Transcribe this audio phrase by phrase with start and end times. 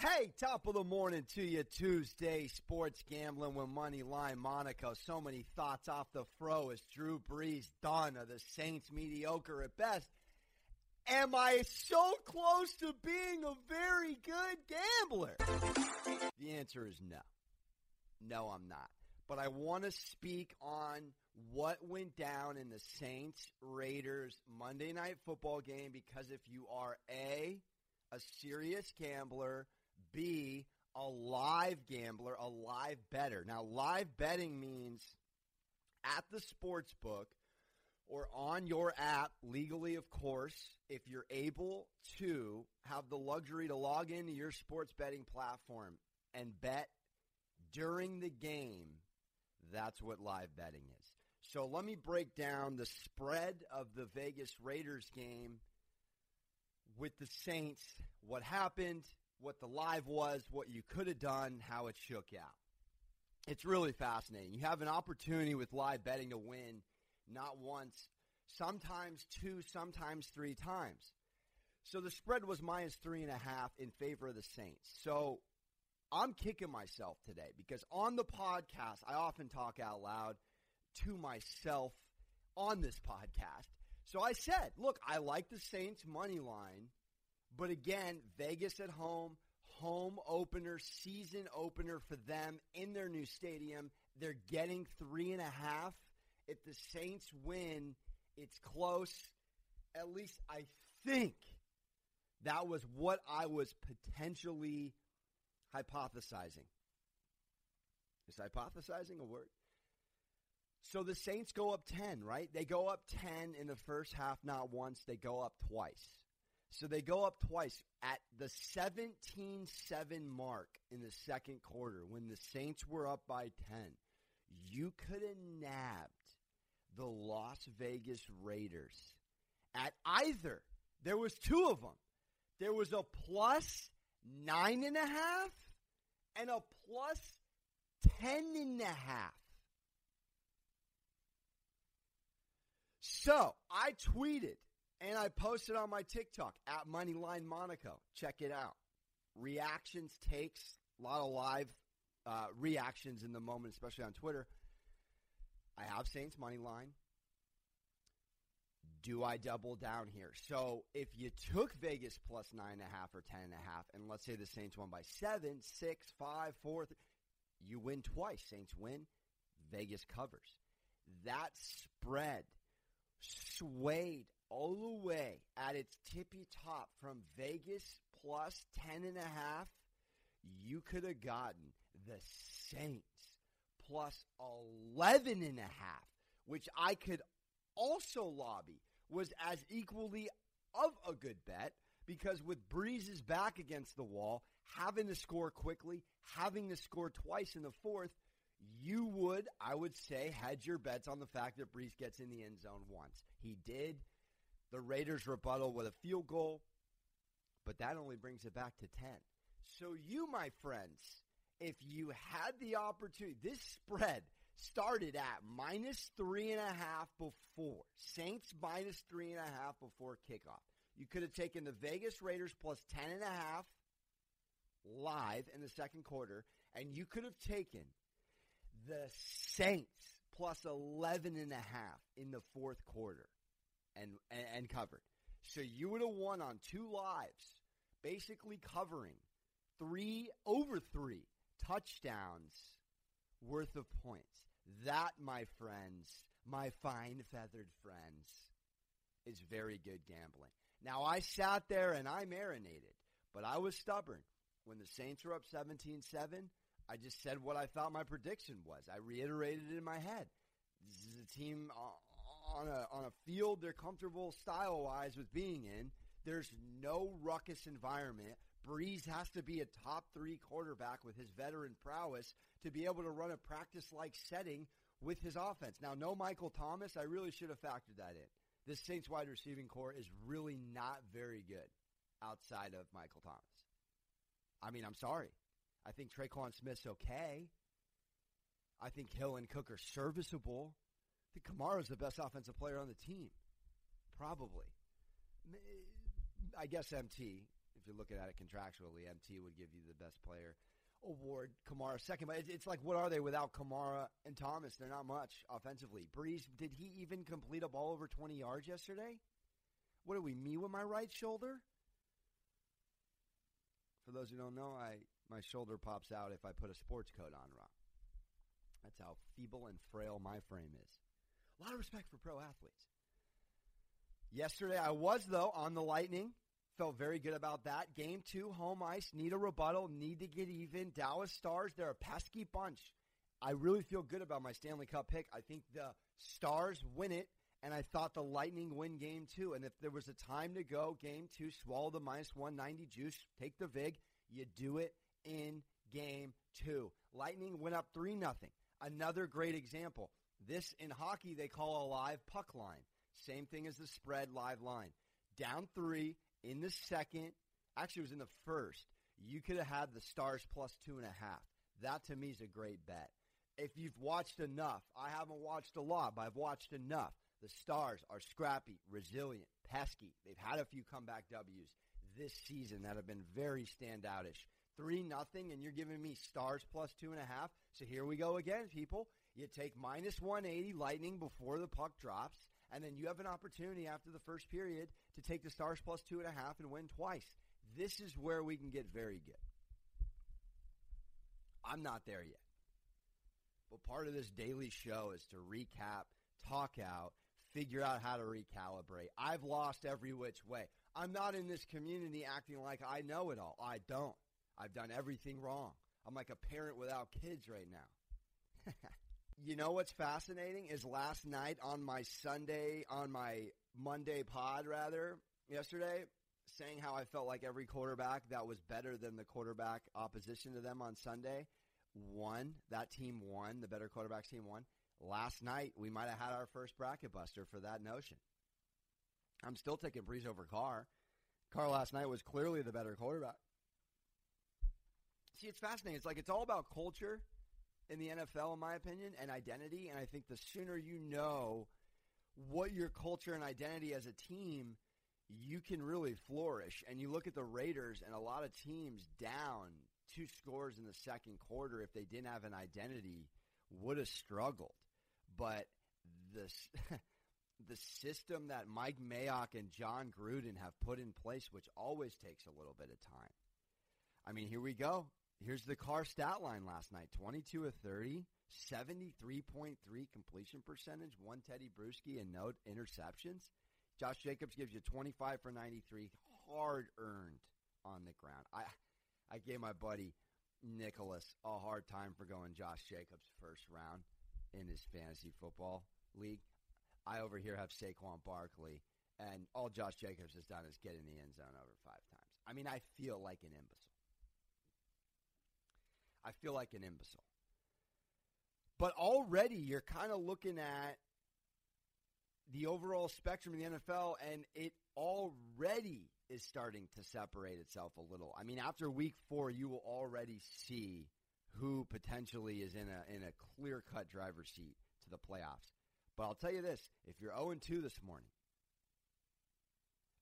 [0.00, 4.92] Hey, top of the morning to you, Tuesday, sports gambling with Money Line Monaco.
[4.94, 8.16] So many thoughts off the fro as Drew Brees done.
[8.16, 10.06] Are the Saints mediocre at best?
[11.08, 15.34] Am I so close to being a very good gambler?
[16.38, 17.18] The answer is no.
[18.24, 18.90] No, I'm not.
[19.28, 21.00] But I want to speak on
[21.50, 26.96] what went down in the Saints Raiders Monday night football game because if you are
[27.10, 27.58] A,
[28.12, 29.66] a serious gambler,
[30.12, 33.44] B, a live gambler, a live better.
[33.46, 35.04] Now, live betting means
[36.04, 37.28] at the sports book
[38.08, 40.56] or on your app, legally, of course,
[40.88, 41.86] if you're able
[42.18, 45.98] to have the luxury to log into your sports betting platform
[46.32, 46.88] and bet
[47.72, 48.86] during the game,
[49.72, 51.12] that's what live betting is.
[51.42, 55.56] So let me break down the spread of the Vegas Raiders game
[56.98, 57.82] with the Saints,
[58.26, 59.04] what happened,
[59.40, 62.54] what the live was, what you could have done, how it shook out.
[63.46, 64.52] It's really fascinating.
[64.52, 66.82] You have an opportunity with live betting to win
[67.32, 68.08] not once,
[68.46, 71.12] sometimes two, sometimes three times.
[71.82, 74.88] So the spread was minus three and a half in favor of the Saints.
[75.02, 75.40] So
[76.12, 80.36] I'm kicking myself today because on the podcast, I often talk out loud
[81.04, 81.92] to myself
[82.56, 83.68] on this podcast.
[84.04, 86.88] So I said, look, I like the Saints money line,
[87.56, 89.36] but again, Vegas at home,
[89.80, 93.90] home opener, season opener for them in their new stadium.
[94.20, 95.94] They're getting three and a half.
[96.46, 97.94] If the Saints win,
[98.36, 99.12] it's close.
[99.94, 100.64] At least I
[101.06, 101.34] think
[102.44, 104.92] that was what I was potentially
[105.74, 106.66] hypothesizing.
[108.28, 109.48] Is hypothesizing a word?
[110.82, 112.48] So the Saints go up 10, right?
[112.54, 115.02] They go up 10 in the first half, not once.
[115.06, 116.18] They go up twice.
[116.70, 122.28] So they go up twice at the 17 7 mark in the second quarter when
[122.28, 123.78] the Saints were up by 10.
[124.70, 126.12] You could have nabbed
[126.96, 128.96] the Las Vegas Raiders
[129.74, 130.62] at either.
[131.04, 131.96] There was two of them.
[132.60, 133.90] There was a plus
[134.44, 135.50] nine and a half
[136.36, 137.20] and a plus
[138.20, 139.34] ten and a half.
[143.00, 144.56] So I tweeted
[145.00, 148.00] and I posted on my TikTok at Moneyline Monaco.
[148.14, 148.74] Check it out.
[149.36, 150.60] Reactions takes
[150.98, 151.68] a lot of live
[152.26, 154.46] uh, reactions in the moment, especially on Twitter.
[155.78, 156.88] I have Saints money line.
[159.04, 160.32] Do I double down here?
[160.48, 163.84] So if you took Vegas plus nine and a half or ten and a half,
[163.94, 166.88] and let's say the Saints won by seven, six, five, four,
[167.64, 168.42] you win twice.
[168.50, 169.02] Saints win,
[169.70, 170.56] Vegas covers.
[171.24, 172.42] That spread
[173.20, 179.68] swayed all the way at its tippy top from Vegas plus ten and a half.
[180.62, 181.72] You could have gotten
[182.06, 182.18] the
[182.70, 183.34] Saints
[183.88, 184.24] plus
[184.94, 186.08] 11 and a half,
[186.46, 187.20] which I could
[187.74, 190.28] also lobby was as equally
[190.74, 191.72] of a good bet
[192.06, 194.42] because with Brees's back against the wall,
[194.78, 196.02] having to score quickly,
[196.36, 198.10] having to score twice in the fourth,
[198.80, 202.30] you would, I would say, hedge your bets on the fact that Brees gets in
[202.30, 203.22] the end zone once.
[203.42, 203.96] He did.
[204.72, 206.60] The Raiders rebuttal with a field goal,
[207.64, 209.08] but that only brings it back to 10.
[209.78, 211.22] So you, my friends,
[211.60, 214.22] if you had the opportunity, this spread
[214.56, 217.84] started at minus three and a half before.
[217.96, 220.62] Saints minus three and a half before kickoff.
[220.96, 223.64] You could have taken the Vegas Raiders plus ten and a half
[224.84, 227.84] live in the second quarter, and you could have taken
[228.86, 229.08] the
[229.56, 233.28] Saints plus 11 and a half in the fourth quarter
[234.00, 235.02] and, and, and covered.
[235.46, 237.56] So you would have won on two lives,
[238.02, 239.16] basically covering
[239.78, 241.26] three over three
[241.66, 242.52] touchdowns
[243.40, 244.24] worth of points.
[244.84, 248.26] That, my friends, my fine feathered friends,
[249.26, 250.52] is very good gambling.
[250.84, 252.94] Now, I sat there and I marinated,
[253.34, 254.20] but I was stubborn.
[254.64, 256.50] When the Saints were up 17 7,
[256.90, 258.82] I just said what I thought my prediction was.
[258.92, 260.26] I reiterated it in my head.
[260.84, 261.80] This is a team uh,
[262.56, 265.90] on a, on a field they're comfortable style wise with being in.
[266.24, 266.50] There's
[266.82, 268.34] no ruckus environment.
[268.68, 273.02] Brees has to be a top three quarterback with his veteran prowess to be able
[273.02, 274.66] to run a practice like setting
[275.00, 275.76] with his offense.
[275.80, 276.96] Now, no Michael Thomas.
[276.96, 278.28] I really should have factored that in.
[278.66, 281.70] This Saints wide receiving core is really not very good
[282.22, 283.40] outside of Michael Thomas.
[284.62, 285.30] I mean, I'm sorry.
[285.86, 287.48] I think Tre'Quan Smith's okay.
[288.82, 290.74] I think Hill and Cook are serviceable.
[291.28, 293.28] I think Kamara's the best offensive player on the team.
[294.16, 294.64] Probably.
[295.52, 297.44] Eh, I guess MT,
[297.76, 300.56] if you're looking at it contractually, MT would give you the best player
[301.04, 301.50] award.
[301.70, 304.76] Kamara second, but it's, like what are they without Kamara and Thomas?
[304.76, 306.06] They're not much offensively.
[306.16, 309.18] Brees, did he even complete a ball over 20 yards yesterday?
[310.04, 310.34] What are we?
[310.34, 311.60] Me with my right shoulder?
[314.06, 314.96] For those who don't know, I
[315.30, 317.48] my shoulder pops out if I put a sports coat on.
[317.56, 317.68] Rob.
[318.82, 321.07] That's how feeble and frail my frame is.
[321.58, 322.86] A lot of respect for pro athletes.
[324.32, 326.32] Yesterday, I was though on the Lightning.
[326.76, 327.86] Felt very good about that.
[327.96, 329.10] Game two, home ice.
[329.12, 329.88] Need a rebuttal.
[329.88, 330.92] Need to get even.
[330.94, 332.78] Dallas Stars, they're a pesky bunch.
[333.42, 335.26] I really feel good about my Stanley Cup pick.
[335.32, 337.28] I think the Stars win it,
[337.62, 339.54] and I thought the Lightning win game two.
[339.54, 343.18] And if there was a time to go, game two, swallow the minus 190 juice,
[343.40, 343.96] take the VIG,
[344.30, 344.92] you do it
[345.24, 345.62] in
[345.92, 346.32] game
[346.64, 346.92] two.
[347.12, 348.50] Lightning went up 3 nothing.
[348.80, 350.10] Another great example.
[350.46, 352.84] This in hockey they call a live puck line.
[353.26, 354.90] Same thing as the spread live line.
[355.38, 357.32] Down three in the second,
[357.76, 358.84] actually it was in the first.
[359.26, 361.42] You could have had the Stars plus two and a half.
[361.82, 363.10] That to me is a great bet.
[363.56, 367.12] If you've watched enough, I haven't watched a lot, but I've watched enough.
[367.42, 370.12] The Stars are scrappy, resilient, pesky.
[370.24, 371.68] They've had a few comeback W's
[372.16, 374.44] this season that have been very standoutish.
[374.76, 377.50] Three nothing, and you're giving me Stars plus two and a half.
[377.72, 379.08] So here we go again, people.
[379.38, 382.36] You take minus 180 Lightning before the puck drops,
[382.72, 386.02] and then you have an opportunity after the first period to take the Stars plus
[386.08, 387.24] two and a half and win twice.
[387.76, 389.38] This is where we can get very good.
[391.64, 392.40] I'm not there yet.
[393.70, 396.02] But part of this daily show is to recap,
[396.48, 397.12] talk out,
[397.54, 399.06] figure out how to recalibrate.
[399.16, 400.64] I've lost every which way.
[400.96, 403.56] I'm not in this community acting like I know it all.
[403.64, 404.16] I don't.
[404.58, 405.70] I've done everything wrong.
[406.08, 407.86] I'm like a parent without kids right now.
[409.48, 413.44] You know what's fascinating is last night on my Sunday, on my
[413.82, 415.16] Monday pod, rather,
[415.48, 416.04] yesterday,
[416.58, 420.60] saying how I felt like every quarterback that was better than the quarterback opposition to
[420.60, 421.46] them on Sunday
[422.12, 422.52] won.
[422.70, 423.62] That team won.
[423.62, 424.64] The better quarterbacks team won.
[425.00, 428.18] Last night, we might have had our first bracket buster for that notion.
[429.42, 430.86] I'm still taking Brees over Carr.
[431.54, 433.36] Carr last night was clearly the better quarterback.
[435.36, 435.96] See, it's fascinating.
[435.96, 437.20] It's like it's all about culture
[437.88, 439.88] in the NFL, in my opinion, and identity.
[439.88, 441.66] And I think the sooner you know
[442.50, 444.76] what your culture and identity as a team,
[445.28, 446.84] you can really flourish.
[446.88, 449.68] And you look at the Raiders and a lot of teams down
[450.14, 453.26] two scores in the second quarter, if they didn't have an identity,
[453.80, 454.74] would have struggled.
[455.36, 455.66] But
[456.34, 456.48] the
[457.68, 462.46] the system that Mike Mayock and Jon Gruden have put in place, which always takes
[462.46, 463.30] a little bit of time.
[464.26, 465.06] I mean, here we go.
[465.44, 468.24] Here's the Carr stat line last night 22 of 30,
[468.72, 469.76] 73.3
[470.12, 473.48] completion percentage, one Teddy Bruschi, and no interceptions.
[474.00, 476.10] Josh Jacobs gives you 25 for 93,
[476.50, 477.38] hard earned
[477.84, 478.44] on the ground.
[478.52, 478.62] I,
[479.32, 480.12] I gave my buddy
[480.62, 484.02] Nicholas a hard time for going Josh Jacobs first round
[484.52, 485.84] in his fantasy football
[486.18, 486.42] league.
[487.06, 488.82] I over here have Saquon Barkley,
[489.18, 492.34] and all Josh Jacobs has done is get in the end zone over five times.
[492.46, 493.87] I mean, I feel like an imbecile.
[496.28, 497.22] I feel like an imbecile.
[498.78, 500.98] But already you're kind of looking at
[502.52, 508.12] the overall spectrum of the NFL, and it already is starting to separate itself a
[508.12, 508.34] little.
[508.38, 511.08] I mean, after week four, you will already see
[511.60, 515.72] who potentially is in a in a clear cut driver's seat to the playoffs.
[516.16, 518.28] But I'll tell you this: if you're 0 2 this morning,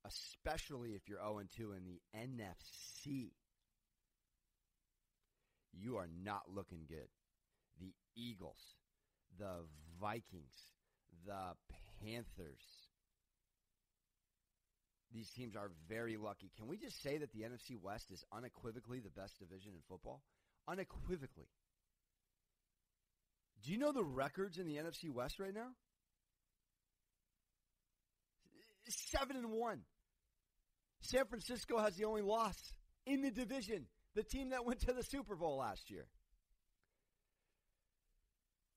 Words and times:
especially 0.07 0.91
if 0.91 1.09
you're 1.09 1.19
0 1.19 1.43
2 1.57 1.73
in 1.73 1.85
the 1.85 2.01
NFC, 2.17 3.33
you 5.87 5.99
are 5.99 6.09
not 6.25 6.43
looking 6.53 6.81
good. 6.89 7.09
The 7.81 7.93
Eagles, 8.17 8.59
the 9.39 9.65
Vikings, 10.01 10.55
the 11.25 11.55
Panthers. 12.03 12.65
These 15.15 15.31
teams 15.31 15.55
are 15.55 15.71
very 15.89 16.17
lucky. 16.17 16.51
Can 16.57 16.67
we 16.67 16.77
just 16.77 17.01
say 17.03 17.19
that 17.19 17.31
the 17.33 17.43
NFC 17.43 17.81
West 17.81 18.11
is 18.11 18.25
unequivocally 18.33 18.99
the 18.99 19.11
best 19.11 19.39
division 19.39 19.73
in 19.75 19.81
football? 19.89 20.23
Unequivocally. 20.67 21.47
Do 23.65 23.73
you 23.73 23.79
know 23.79 23.93
the 23.93 24.05
records 24.05 24.59
in 24.59 24.67
the 24.67 24.77
NFC 24.77 25.09
West 25.09 25.39
right 25.39 25.55
now? 25.55 25.69
Seven 28.89 29.37
and 29.37 29.53
one. 29.53 29.83
San 31.01 31.27
Francisco 31.27 31.79
has 31.79 31.95
the 31.95 32.05
only 32.05 32.23
loss 32.23 32.57
in 33.07 33.23
the 33.23 33.31
division 33.31 33.87
the 34.17 34.23
team 34.23 34.49
that 34.51 34.65
went 34.65 34.81
to 34.81 34.95
the 34.95 35.05
Super 35.05 35.37
Bowl 35.37 35.59
last 35.59 35.91
year. 35.91 36.07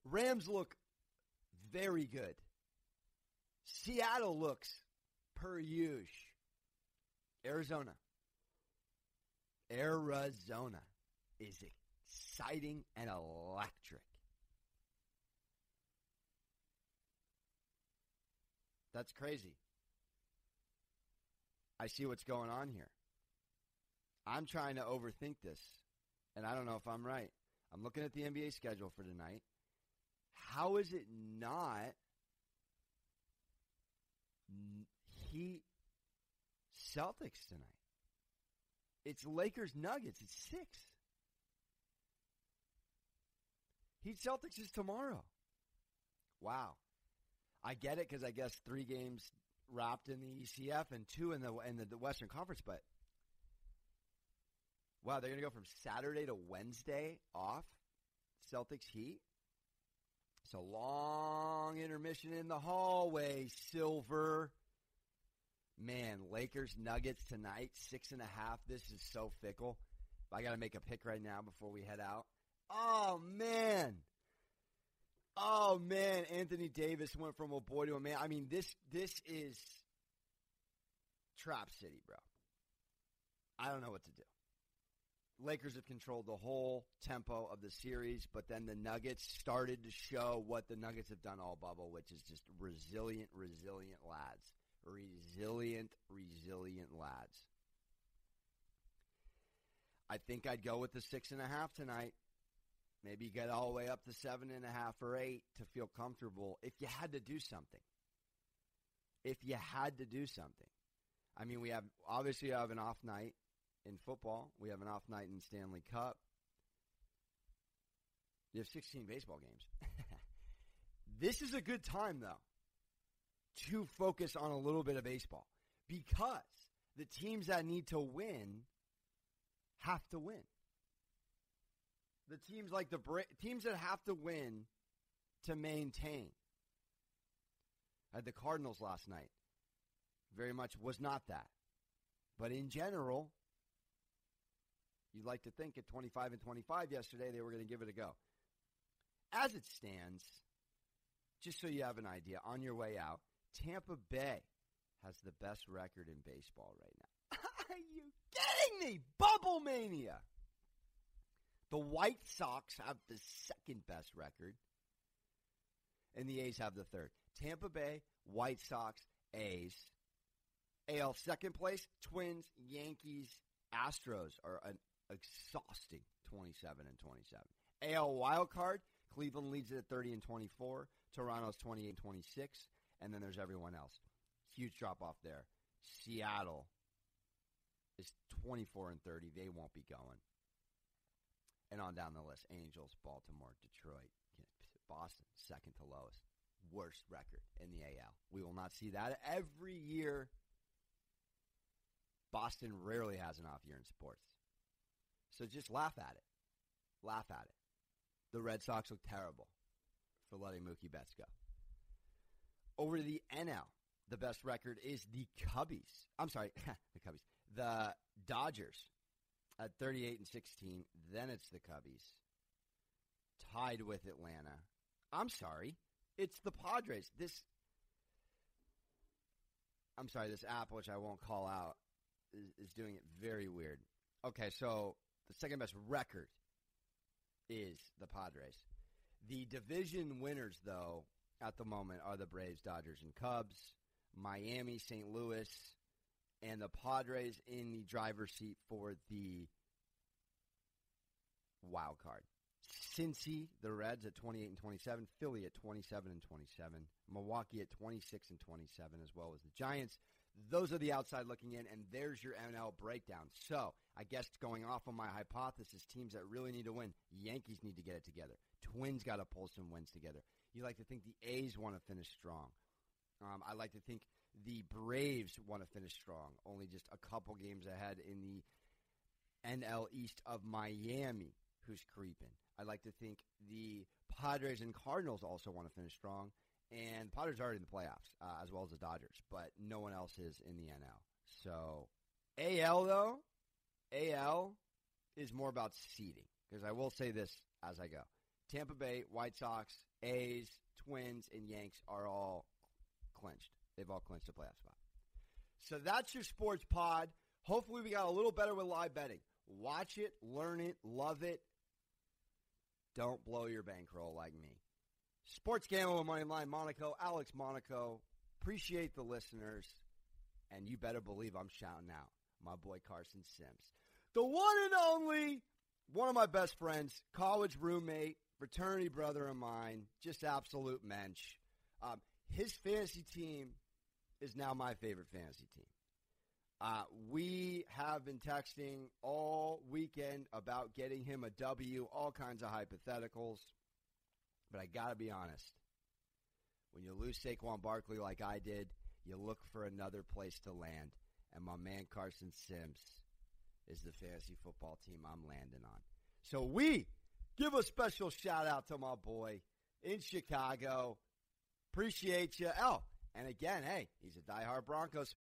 Rams 0.04 0.50
look 0.50 0.76
very 1.72 2.06
good. 2.06 2.36
Seattle 3.64 4.38
looks 4.38 4.70
per 5.36 5.58
usual. 5.58 6.06
Arizona. 7.46 7.92
Arizona 9.72 10.82
is 11.40 11.64
exciting 11.64 12.84
and 12.98 13.10
electric. 13.10 14.02
That's 18.94 19.14
crazy. 19.14 19.56
I 21.80 21.88
see 21.88 22.06
what's 22.06 22.26
going 22.26 22.50
on 22.50 22.68
here. 22.68 22.90
I'm 24.28 24.46
trying 24.46 24.76
to 24.76 24.82
overthink 24.82 25.36
this, 25.44 25.60
and 26.36 26.46
I 26.46 26.54
don't 26.54 26.66
know 26.66 26.76
if 26.76 26.88
I'm 26.88 27.06
right. 27.06 27.30
I'm 27.74 27.84
looking 27.84 28.04
at 28.04 28.14
the 28.14 28.22
NBA 28.22 28.54
schedule 28.54 28.92
for 28.96 29.04
tonight. 29.04 29.42
How 30.54 30.78
is 30.78 30.94
it 30.94 31.06
not 31.40 31.94
Heat 35.32 35.62
Celtics 36.96 37.48
tonight? 37.48 37.66
It's 39.06 39.26
Lakers 39.26 39.74
Nuggets. 39.76 40.22
It's 40.22 40.48
six. 40.50 40.68
Heat 44.02 44.18
Celtics 44.20 44.60
is 44.60 44.72
tomorrow. 44.72 45.24
Wow. 46.42 46.72
I 47.64 47.74
get 47.74 47.98
it 48.00 48.10
because 48.10 48.24
I 48.24 48.32
guess 48.32 48.54
three 48.66 48.86
games 48.86 49.32
wrapped 49.72 50.08
in 50.08 50.20
the 50.20 50.44
ECF 50.44 50.92
and 50.92 51.06
two 51.16 51.34
in 51.34 51.42
the 51.42 51.54
in 51.68 51.78
the 51.78 51.98
Western 51.98 52.30
Conference, 52.30 52.62
but 52.66 52.82
wow, 55.10 55.20
they're 55.20 55.32
going 55.32 55.42
to 55.42 55.46
go 55.46 55.50
from 55.50 55.64
Saturday 55.84 56.28
to 56.28 56.36
Wednesday 56.48 57.18
off. 57.34 57.66
Celtics 58.54 58.86
Heat. 58.94 59.18
It's 60.44 60.54
a 60.54 60.60
long 60.60 61.80
intermission 61.80 62.32
in 62.32 62.48
the 62.48 62.60
hallway, 62.60 63.50
Silver. 63.72 64.52
Man, 65.84 66.20
Lakers 66.32 66.76
Nuggets 66.80 67.24
tonight, 67.28 67.72
six 67.74 68.12
and 68.12 68.22
a 68.22 68.40
half. 68.40 68.60
This 68.68 68.84
is 68.92 69.02
so 69.12 69.32
fickle. 69.42 69.78
I 70.32 70.44
got 70.44 70.52
to 70.52 70.58
make 70.58 70.76
a 70.76 70.82
pick 70.82 71.00
right 71.04 71.24
now 71.24 71.42
before 71.42 71.72
we 71.72 71.82
head 71.82 72.00
out. 72.00 72.26
Oh 72.70 73.20
man. 73.36 73.96
Oh 75.38 75.80
man, 75.80 76.26
Anthony 76.36 76.70
Davis 76.70 77.16
went 77.18 77.36
from 77.36 77.52
a 77.52 77.62
boy 77.62 77.86
to 77.88 77.96
a 77.96 78.00
man. 78.00 78.18
I 78.22 78.28
mean, 78.28 78.46
this 78.52 78.68
this 78.92 79.14
is 79.26 79.58
Trap 81.40 81.70
City, 81.80 82.02
bro. 82.06 82.18
I 83.58 83.72
don't 83.72 83.82
know 83.82 83.92
what 83.92 84.04
to 84.04 84.12
do. 84.12 84.24
Lakers 85.42 85.76
have 85.76 85.86
controlled 85.86 86.26
the 86.28 86.36
whole 86.36 86.86
tempo 87.08 87.48
of 87.52 87.62
the 87.62 87.72
series, 87.72 88.28
but 88.34 88.48
then 88.50 88.66
the 88.66 88.76
Nuggets 88.76 89.24
started 89.40 89.80
to 89.84 89.90
show 89.92 90.44
what 90.46 90.68
the 90.68 90.76
Nuggets 90.76 91.10
have 91.10 91.22
done 91.22 91.40
all 91.40 91.58
bubble, 91.62 91.92
which 91.92 92.12
is 92.12 92.22
just 92.24 92.42
resilient, 92.60 93.30
resilient 93.34 94.00
lads. 94.04 94.52
Resilient, 94.84 95.90
resilient 96.10 96.90
lads. 96.92 97.44
I 100.10 100.18
think 100.28 100.48
I'd 100.48 100.64
go 100.64 100.78
with 100.78 100.92
the 100.92 101.02
six 101.02 101.32
and 101.32 101.42
a 101.42 101.48
half 101.48 101.74
tonight. 101.74 102.14
Maybe 103.06 103.30
get 103.30 103.50
all 103.50 103.68
the 103.70 103.76
way 103.76 103.88
up 103.88 104.04
to 104.06 104.14
seven 104.14 104.52
and 104.52 104.66
a 104.66 104.70
half 104.70 104.96
or 105.02 105.18
eight 105.18 105.44
to 105.58 105.64
feel 105.74 105.90
comfortable 105.96 106.60
if 106.62 106.74
you 106.80 106.88
had 107.00 107.14
to 107.14 107.20
do 107.20 107.40
something. 107.40 107.80
If 109.24 109.38
you 109.42 109.56
had 109.56 109.98
to 110.00 110.06
do 110.06 110.28
something. 110.28 110.68
I 111.38 111.46
mean, 111.46 111.62
we 111.62 111.70
have 111.70 111.84
obviously 112.08 112.50
have 112.50 112.72
an 112.72 112.80
off 112.80 112.98
night 113.04 113.36
in 113.86 113.98
football. 114.06 114.52
We 114.60 114.70
have 114.70 114.82
an 114.82 114.88
off 114.88 115.04
night 115.10 115.28
in 115.34 115.40
Stanley 115.40 115.84
Cup. 115.92 116.18
You 118.54 118.62
have 118.62 118.68
16 118.68 119.06
baseball 119.06 119.40
games. 119.40 119.66
this 121.20 121.42
is 121.42 121.54
a 121.54 121.62
good 121.62 121.84
time, 121.84 122.20
though, 122.20 122.42
to 123.70 123.88
focus 123.98 124.36
on 124.36 124.52
a 124.52 124.58
little 124.58 124.84
bit 124.84 124.98
of 124.98 125.04
baseball 125.04 125.48
because 125.88 126.40
the 126.98 127.06
teams 127.06 127.48
that 127.48 127.66
need 127.66 127.88
to 127.88 128.00
win 128.00 128.62
have 129.80 130.02
to 130.12 130.20
win. 130.20 130.42
The 132.30 132.38
teams 132.52 132.72
like 132.72 132.90
the 132.90 133.00
teams 133.42 133.64
that 133.64 133.76
have 133.76 134.04
to 134.06 134.14
win 134.14 134.66
to 135.46 135.56
maintain. 135.56 136.30
I 138.14 138.18
had 138.18 138.26
the 138.26 138.32
Cardinals 138.32 138.82
last 138.82 139.08
night. 139.08 139.30
Very 140.36 140.54
much 140.54 140.74
was 140.80 141.00
not 141.00 141.24
that. 141.28 141.48
But 142.40 142.52
in 142.52 142.70
general, 142.70 143.32
you'd 145.14 145.26
like 145.26 145.44
to 145.44 145.52
think 145.52 145.78
at 145.78 145.88
25 145.88 146.34
and 146.34 146.42
25 146.42 146.92
yesterday 146.92 147.32
they 147.34 147.42
were 147.42 147.52
going 147.52 147.64
to 147.64 147.70
give 147.70 147.82
it 147.82 147.90
a 147.90 147.94
go. 147.94 148.16
As 149.34 149.54
it 149.56 149.68
stands, 149.68 150.24
just 151.44 151.62
so 151.62 151.68
you 151.68 151.84
have 151.84 151.98
an 151.98 152.08
idea, 152.08 152.40
on 152.46 152.62
your 152.62 152.76
way 152.76 152.98
out, 152.98 153.20
Tampa 153.64 153.98
Bay 154.10 154.42
has 155.06 155.16
the 155.24 155.32
best 155.42 155.68
record 155.68 156.08
in 156.08 156.16
baseball 156.26 156.76
right 156.82 156.96
now. 157.00 157.38
Are 157.70 157.78
you 157.78 158.04
kidding 158.34 158.94
me? 158.94 159.00
Bubble 159.18 159.60
Mania! 159.60 160.20
The 161.72 161.78
White 161.78 162.20
Sox 162.24 162.76
have 162.86 162.98
the 163.08 163.20
second 163.46 163.82
best 163.88 164.12
record, 164.16 164.56
and 166.16 166.28
the 166.28 166.42
A's 166.42 166.58
have 166.58 166.74
the 166.76 166.84
third. 166.84 167.12
Tampa 167.42 167.70
Bay, 167.70 168.02
White 168.26 168.62
Sox, 168.62 169.02
A's. 169.34 169.76
AL 170.90 171.14
second 171.14 171.54
place, 171.54 171.88
Twins, 172.02 172.48
Yankees, 172.58 173.38
Astros 173.74 174.34
are 174.44 174.60
an 174.66 174.78
exhausting 175.10 176.02
27 176.30 176.86
and 176.86 176.98
27. 177.00 177.46
AL 177.94 178.16
wild 178.16 178.50
card, 178.50 178.82
Cleveland 179.14 179.52
leads 179.52 179.72
it 179.72 179.78
at 179.78 179.88
30 179.88 180.14
and 180.14 180.24
24, 180.24 180.88
Toronto's 181.16 181.58
28 181.58 181.88
and 181.90 181.98
26, 181.98 182.70
and 183.02 183.14
then 183.14 183.22
there's 183.22 183.40
everyone 183.40 183.76
else. 183.76 184.02
Huge 184.56 184.78
drop 184.78 185.02
off 185.02 185.16
there. 185.24 185.46
Seattle 185.82 186.68
is 187.98 188.14
24 188.44 188.92
and 188.92 189.02
30. 189.02 189.32
They 189.36 189.50
won't 189.50 189.74
be 189.74 189.86
going 189.90 190.20
and 191.72 191.82
on 191.82 191.94
down 191.94 192.14
the 192.14 192.26
list 192.26 192.46
Angels, 192.52 192.96
Baltimore, 193.06 193.54
Detroit, 193.62 194.10
Boston, 194.90 195.26
second 195.38 195.74
to 195.78 195.86
lowest. 195.86 196.26
Worst 196.72 197.06
record 197.10 197.42
in 197.64 197.72
the 197.72 197.86
AL. 197.86 198.14
We 198.32 198.44
will 198.44 198.54
not 198.54 198.74
see 198.74 198.90
that 198.92 199.20
every 199.26 199.78
year. 199.78 200.30
Boston 202.32 202.74
rarely 202.74 203.18
has 203.18 203.40
an 203.40 203.46
off 203.46 203.62
year 203.66 203.78
in 203.78 203.86
sports. 203.86 204.22
So 205.38 205.46
just 205.46 205.72
laugh 205.72 205.94
at 205.98 206.16
it. 206.16 206.24
Laugh 207.04 207.26
at 207.30 207.46
it. 207.46 207.56
The 208.34 208.42
Red 208.42 208.62
Sox 208.62 208.92
look 208.92 209.00
terrible 209.08 209.48
for 210.30 210.38
letting 210.38 210.62
Mookie 210.62 210.92
Betts 210.92 211.14
go. 211.18 211.24
Over 212.78 212.98
to 212.98 213.04
the 213.04 213.22
NL, 213.36 213.68
the 214.10 214.18
best 214.18 214.44
record 214.44 214.78
is 214.84 215.06
the 215.14 215.26
Cubbies. 215.44 216.08
I'm 216.18 216.30
sorry, 216.30 216.52
the 216.66 217.00
Cubbies. 217.00 217.22
The 217.56 217.94
Dodgers 218.28 218.78
at 219.60 219.72
38 219.80 220.20
and 220.20 220.28
16. 220.28 220.84
Then 221.12 221.30
it's 221.30 221.50
the 221.50 221.60
Cubbies, 221.60 222.04
tied 223.54 223.82
with 223.82 224.06
Atlanta. 224.06 224.58
I'm 225.12 225.30
sorry, 225.30 225.76
it's 226.18 226.40
the 226.40 226.52
Padres. 226.52 227.12
This, 227.18 227.44
I'm 229.98 230.08
sorry, 230.08 230.30
this 230.30 230.46
app, 230.48 230.72
which 230.72 230.90
I 230.90 230.98
won't 230.98 231.22
call 231.22 231.48
out, 231.48 231.76
is, 232.34 232.48
is 232.64 232.72
doing 232.72 232.96
it 232.96 233.04
very 233.22 233.48
weird. 233.48 233.80
Okay, 234.26 234.50
so 234.60 234.96
the 235.30 235.36
second 235.38 235.60
best 235.60 235.74
record 235.88 236.28
is 237.50 237.80
the 238.00 238.08
Padres. 238.08 238.56
The 239.30 239.46
division 239.46 240.20
winners, 240.20 240.60
though, 240.66 241.06
at 241.42 241.58
the 241.58 241.66
moment 241.66 242.02
are 242.06 242.18
the 242.18 242.26
Braves, 242.26 242.62
Dodgers, 242.62 243.00
and 243.04 243.14
Cubs. 243.16 243.56
Miami, 244.16 244.80
St. 244.80 245.08
Louis, 245.08 245.48
and 246.42 246.62
the 246.62 246.70
Padres 246.84 247.40
in 247.48 247.72
the 247.72 247.84
driver's 247.84 248.32
seat 248.32 248.58
for 248.68 248.96
the 249.10 249.48
wild 251.62 251.98
card. 252.04 252.24
Cincy, 252.98 253.48
the 253.62 253.72
Reds 253.72 254.06
at 254.06 254.16
28 254.16 254.50
and 254.50 254.58
27, 254.58 255.08
Philly 255.20 255.46
at 255.46 255.54
27 255.54 256.12
and 256.12 256.22
27, 256.22 256.86
Milwaukee 257.12 257.62
at 257.62 257.72
26 257.72 258.30
and 258.32 258.40
27, 258.40 259.00
as 259.04 259.10
well 259.16 259.32
as 259.36 259.42
the 259.42 259.50
Giants. 259.58 260.00
Those 260.50 260.74
are 260.74 260.78
the 260.78 260.94
outside 260.94 261.26
looking 261.28 261.54
in, 261.54 261.66
and 261.72 261.84
there's 261.92 262.24
your 262.24 262.34
NL 262.34 262.74
breakdown. 262.80 263.30
So, 263.48 263.74
I 263.98 264.04
guess 264.04 264.28
going 264.42 264.66
off 264.66 264.88
on 264.88 264.96
my 264.96 265.08
hypothesis, 265.08 265.86
teams 265.94 266.14
that 266.14 266.22
really 266.30 266.52
need 266.52 266.66
to 266.66 266.74
win, 266.74 266.94
Yankees 267.12 267.60
need 267.64 267.76
to 267.76 267.84
get 267.84 267.96
it 267.96 268.06
together. 268.06 268.34
Twins 268.64 269.04
got 269.04 269.18
to 269.18 269.26
pull 269.26 269.50
some 269.56 269.70
wins 269.70 269.92
together. 269.92 270.20
You 270.54 270.64
like 270.64 270.78
to 270.78 270.84
think 270.84 271.04
the 271.04 271.16
A's 271.28 271.58
want 271.58 271.76
to 271.76 271.82
finish 271.88 272.08
strong. 272.08 272.48
Um, 273.22 273.42
I 273.48 273.54
like 273.54 273.74
to 273.74 273.80
think 273.86 274.02
the 274.46 274.64
Braves 274.72 275.34
want 275.48 275.62
to 275.62 275.68
finish 275.68 275.94
strong, 275.94 276.32
only 276.46 276.68
just 276.68 276.88
a 276.92 277.08
couple 277.10 277.36
games 277.36 277.66
ahead 277.66 277.98
in 278.00 278.22
the 278.22 278.44
NL 279.48 279.86
East 279.92 280.22
of 280.26 280.42
Miami, 280.44 281.34
who's 281.68 281.84
creeping. 281.96 282.32
I 282.60 282.64
like 282.64 282.84
to 282.84 282.92
think 283.00 283.20
the 283.50 283.86
Padres 284.20 284.62
and 284.62 284.74
Cardinals 284.74 285.24
also 285.24 285.52
want 285.52 285.68
to 285.68 285.74
finish 285.74 285.94
strong, 285.94 286.32
and 286.72 287.10
are 287.18 287.24
already 287.42 287.58
in 287.58 287.66
the 287.70 287.78
playoffs, 287.78 288.10
uh, 288.22 288.44
as 288.44 288.52
well 288.52 288.64
as 288.64 288.70
the 288.70 288.78
Dodgers, 288.78 289.22
but 289.32 289.50
no 289.60 289.80
one 289.80 289.94
else 289.94 290.18
is 290.20 290.40
in 290.48 290.56
the 290.56 290.64
NL. 290.64 291.02
So, 291.44 291.88
AL 292.38 292.84
though, 292.86 293.20
AL 293.94 294.54
is 295.16 295.34
more 295.34 295.50
about 295.50 295.72
seeding 295.96 296.24
because 296.50 296.64
I 296.64 296.72
will 296.72 296.90
say 296.90 297.12
this 297.12 297.36
as 297.68 297.80
I 297.80 297.88
go: 297.88 298.02
Tampa 298.52 298.76
Bay, 298.76 299.04
White 299.12 299.38
Sox, 299.38 299.74
A's, 300.04 300.48
Twins, 300.86 301.28
and 301.34 301.48
Yanks 301.48 301.82
are 301.88 302.08
all 302.08 302.46
clinched. 303.20 303.52
They've 303.78 303.90
all 303.90 304.02
clinched 304.02 304.30
a 304.30 304.32
playoff 304.32 304.58
spot. 304.58 304.74
So 305.62 305.78
that's 305.84 306.14
your 306.14 306.24
sports 306.24 306.64
pod. 306.72 307.10
Hopefully, 307.44 307.82
we 307.82 307.90
got 307.90 308.06
a 308.06 308.12
little 308.12 308.32
better 308.32 308.54
with 308.54 308.66
live 308.66 308.94
betting. 308.94 309.20
Watch 309.48 309.98
it, 309.98 310.14
learn 310.22 310.62
it, 310.62 310.78
love 310.84 311.24
it. 311.24 311.42
Don't 312.96 313.24
blow 313.26 313.46
your 313.46 313.64
bankroll 313.64 314.14
like 314.16 314.34
me. 314.34 314.59
Sports 315.36 315.68
Gambling 315.68 316.08
Money 316.08 316.24
Line 316.24 316.50
Monaco, 316.50 316.96
Alex 317.02 317.32
Monaco. 317.36 318.02
Appreciate 318.42 318.96
the 318.96 319.02
listeners. 319.02 319.66
And 320.52 320.68
you 320.68 320.78
better 320.78 321.02
believe 321.02 321.36
I'm 321.36 321.50
shouting 321.60 321.90
out 321.92 322.08
my 322.44 322.56
boy 322.56 322.78
Carson 322.88 323.22
Sims. 323.38 323.72
The 324.16 324.24
one 324.24 324.56
and 324.66 324.74
only, 324.88 325.42
one 325.94 326.10
of 326.10 326.16
my 326.16 326.26
best 326.26 326.58
friends, 326.58 327.02
college 327.14 327.58
roommate, 327.60 328.18
fraternity 328.40 328.90
brother 328.90 329.28
of 329.28 329.36
mine, 329.36 329.84
just 330.04 330.24
absolute 330.24 330.82
mensch. 330.84 331.22
Um, 331.84 332.00
his 332.32 332.52
fantasy 332.64 333.06
team 333.14 333.50
is 334.22 334.36
now 334.36 334.54
my 334.54 334.74
favorite 334.76 335.08
fantasy 335.12 335.46
team. 335.56 335.66
Uh, 336.62 336.84
we 337.10 337.66
have 337.70 338.04
been 338.04 338.20
texting 338.20 338.88
all 339.02 339.62
weekend 339.70 340.26
about 340.34 340.76
getting 340.76 341.04
him 341.04 341.24
a 341.24 341.30
W, 341.30 341.88
all 341.94 342.12
kinds 342.12 342.44
of 342.44 342.50
hypotheticals. 342.50 343.38
But 344.52 344.62
I 344.62 344.66
got 344.66 344.90
to 344.90 344.96
be 344.96 345.12
honest. 345.12 345.54
When 346.74 346.84
you 346.84 346.94
lose 346.94 347.20
Saquon 347.20 347.62
Barkley 347.62 347.98
like 347.98 348.22
I 348.22 348.40
did, 348.40 348.68
you 349.06 349.18
look 349.18 349.40
for 349.52 349.64
another 349.64 350.04
place 350.14 350.40
to 350.44 350.52
land. 350.52 350.92
And 351.36 351.46
my 351.46 351.58
man 351.58 351.86
Carson 351.94 352.32
Sims 352.32 352.80
is 353.68 353.82
the 353.82 353.92
fantasy 354.06 354.36
football 354.44 354.78
team 354.86 355.00
I'm 355.06 355.28
landing 355.28 355.62
on. 355.64 355.80
So 356.24 356.44
we 356.44 356.88
give 357.38 357.54
a 357.54 357.64
special 357.64 358.10
shout 358.10 358.48
out 358.48 358.68
to 358.68 358.78
my 358.78 358.96
boy 359.04 359.42
in 359.84 360.00
Chicago. 360.02 360.98
Appreciate 361.72 362.40
you. 362.40 362.50
Oh, 362.62 362.82
and 363.16 363.28
again, 363.28 363.64
hey, 363.64 363.88
he's 364.02 364.18
a 364.18 364.32
diehard 364.32 364.66
Broncos 364.66 365.16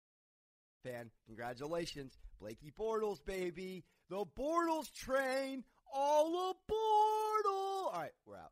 fan. 0.83 1.11
Congratulations. 1.27 2.17
Blakey 2.39 2.71
Bortles, 2.77 3.23
baby. 3.23 3.83
The 4.09 4.25
Bortles 4.37 4.91
train. 4.93 5.63
All 5.93 6.51
aboard. 6.51 7.45
All 7.47 7.91
right, 7.93 8.11
we're 8.25 8.37
out. 8.37 8.51